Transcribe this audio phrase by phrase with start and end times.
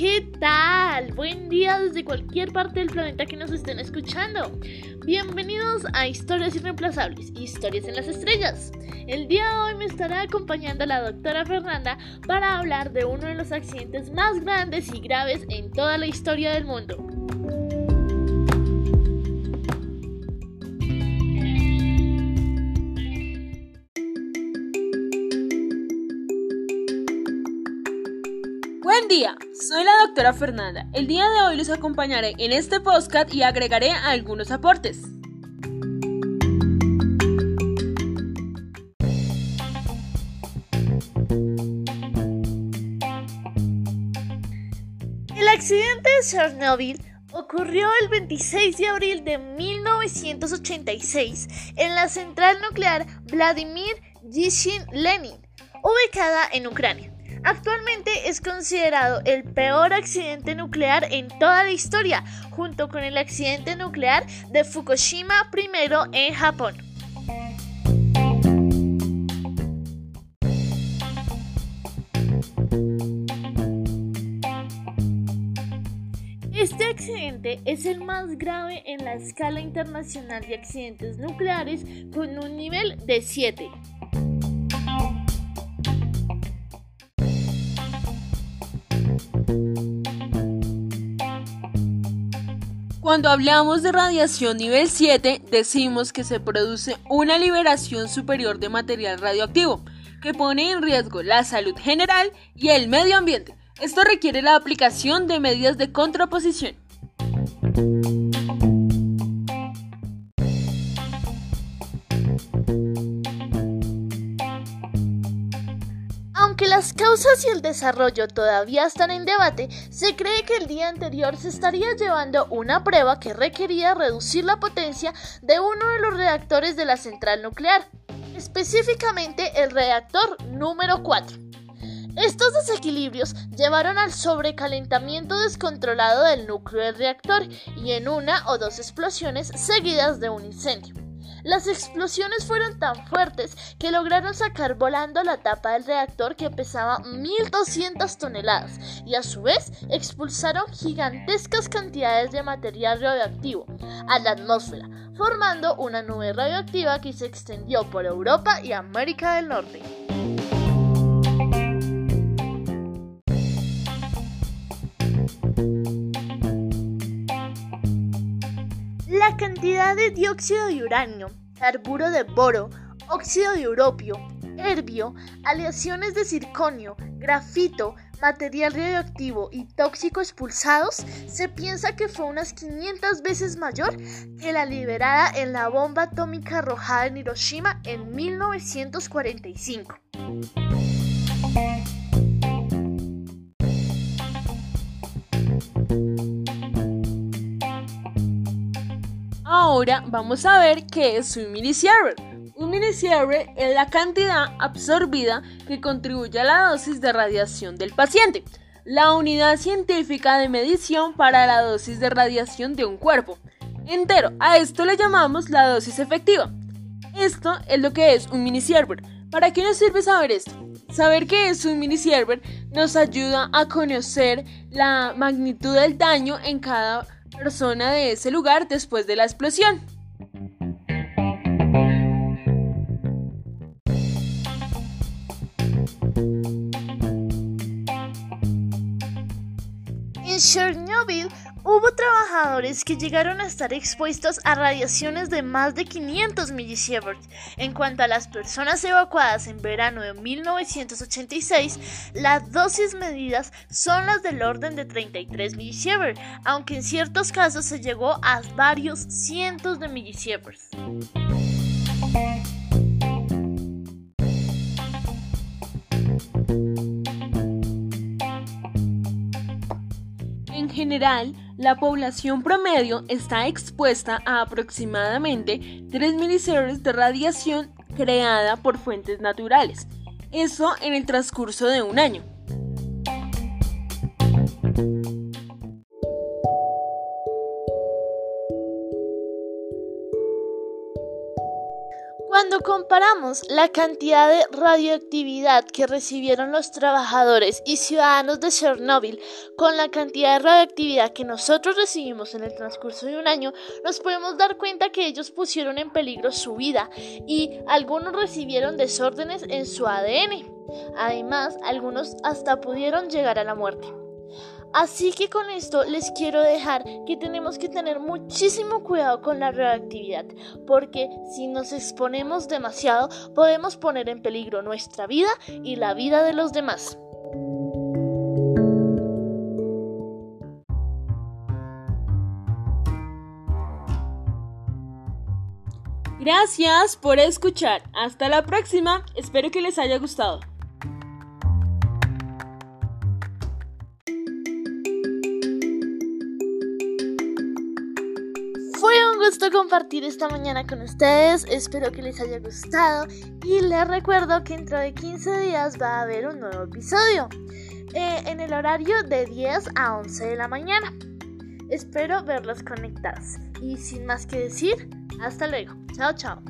[0.00, 1.12] ¿qué tal?
[1.12, 4.50] Buen día desde cualquier parte del planeta que nos estén escuchando.
[5.04, 8.72] Bienvenidos a Historias Irreemplazables, Historias en las Estrellas.
[9.06, 13.34] El día de hoy me estará acompañando la doctora Fernanda para hablar de uno de
[13.34, 16.96] los accidentes más grandes y graves en toda la historia del mundo.
[29.00, 30.86] Buen día, soy la doctora Fernanda.
[30.92, 34.98] El día de hoy les acompañaré en este podcast y agregaré algunos aportes.
[45.34, 53.06] El accidente de Chernobyl ocurrió el 26 de abril de 1986 en la central nuclear
[53.32, 53.96] Vladimir
[54.30, 55.40] Yishin Lenin,
[55.82, 57.14] ubicada en Ucrania.
[57.42, 63.76] Actualmente es considerado el peor accidente nuclear en toda la historia, junto con el accidente
[63.76, 65.68] nuclear de Fukushima I
[66.12, 66.76] en Japón.
[76.52, 82.56] Este accidente es el más grave en la escala internacional de accidentes nucleares con un
[82.56, 83.70] nivel de 7.
[93.10, 99.18] Cuando hablamos de radiación nivel 7, decimos que se produce una liberación superior de material
[99.18, 99.84] radioactivo,
[100.22, 103.56] que pone en riesgo la salud general y el medio ambiente.
[103.80, 106.76] Esto requiere la aplicación de medidas de contraposición.
[116.80, 121.36] Las causas y el desarrollo todavía están en debate, se cree que el día anterior
[121.36, 125.12] se estaría llevando una prueba que requería reducir la potencia
[125.42, 127.86] de uno de los reactores de la central nuclear,
[128.34, 131.36] específicamente el reactor número 4.
[132.16, 137.42] Estos desequilibrios llevaron al sobrecalentamiento descontrolado del núcleo del reactor
[137.76, 140.99] y en una o dos explosiones seguidas de un incendio.
[141.42, 146.98] Las explosiones fueron tan fuertes que lograron sacar volando la tapa del reactor que pesaba
[146.98, 153.66] 1.200 toneladas y a su vez expulsaron gigantescas cantidades de material radioactivo
[154.08, 159.48] a la atmósfera, formando una nube radioactiva que se extendió por Europa y América del
[159.48, 160.09] Norte.
[169.30, 172.68] La cantidad de dióxido de uranio, carburo de boro,
[173.08, 174.16] óxido de europio,
[174.58, 175.14] herbio,
[175.44, 180.96] aleaciones de circonio, grafito, material radioactivo y tóxico expulsados,
[181.28, 183.96] se piensa que fue unas 500 veces mayor
[184.40, 189.96] que la liberada en la bomba atómica arrojada en Hiroshima en 1945.
[199.80, 202.14] Ahora vamos a ver qué es un minisiever.
[202.54, 208.44] Un minisiever es la cantidad absorbida que contribuye a la dosis de radiación del paciente,
[208.84, 213.38] la unidad científica de medición para la dosis de radiación de un cuerpo
[213.86, 214.32] entero.
[214.38, 216.52] A esto le llamamos la dosis efectiva.
[217.16, 219.02] Esto es lo que es un minisiever.
[219.30, 220.52] ¿Para qué nos sirve saber esto?
[220.92, 227.06] Saber qué es un minisiever nos ayuda a conocer la magnitud del daño en cada
[227.40, 229.80] persona de ese lugar después de la explosión.
[240.30, 241.28] En Chernobyl
[241.64, 247.28] hubo trabajadores que llegaron a estar expuestos a radiaciones de más de 500 millisieverts.
[247.56, 254.22] En cuanto a las personas evacuadas en verano de 1986, las dosis medidas son las
[254.22, 259.88] del orden de 33 millisieverts, aunque en ciertos casos se llegó a varios cientos de
[259.88, 260.68] millisieverts.
[270.80, 279.20] General, la población promedio está expuesta a aproximadamente 3 milisieverts de radiación creada por fuentes
[279.20, 279.86] naturales.
[280.32, 282.22] Eso en el transcurso de un año.
[292.40, 299.20] Cuando comparamos la cantidad de radioactividad que recibieron los trabajadores y ciudadanos de Chernóbil
[299.58, 303.52] con la cantidad de radioactividad que nosotros recibimos en el transcurso de un año,
[303.84, 309.42] nos podemos dar cuenta que ellos pusieron en peligro su vida y algunos recibieron desórdenes
[309.42, 310.50] en su ADN.
[310.96, 313.99] Además, algunos hasta pudieron llegar a la muerte.
[314.72, 319.50] Así que con esto les quiero dejar que tenemos que tener muchísimo cuidado con la
[319.50, 320.26] radioactividad,
[320.66, 325.30] porque si nos exponemos demasiado podemos poner en peligro nuestra vida
[325.64, 326.98] y la vida de los demás.
[336.20, 337.82] Gracias por escuchar.
[337.94, 339.04] Hasta la próxima.
[339.16, 340.40] Espero que les haya gustado.
[349.30, 353.06] Gusto compartir esta mañana con ustedes, espero que les haya gustado
[353.44, 357.28] y les recuerdo que dentro de 15 días va a haber un nuevo episodio
[357.94, 360.92] eh, en el horario de 10 a 11 de la mañana.
[361.68, 364.90] Espero verlos conectados y sin más que decir,
[365.20, 366.42] hasta luego, chao chao.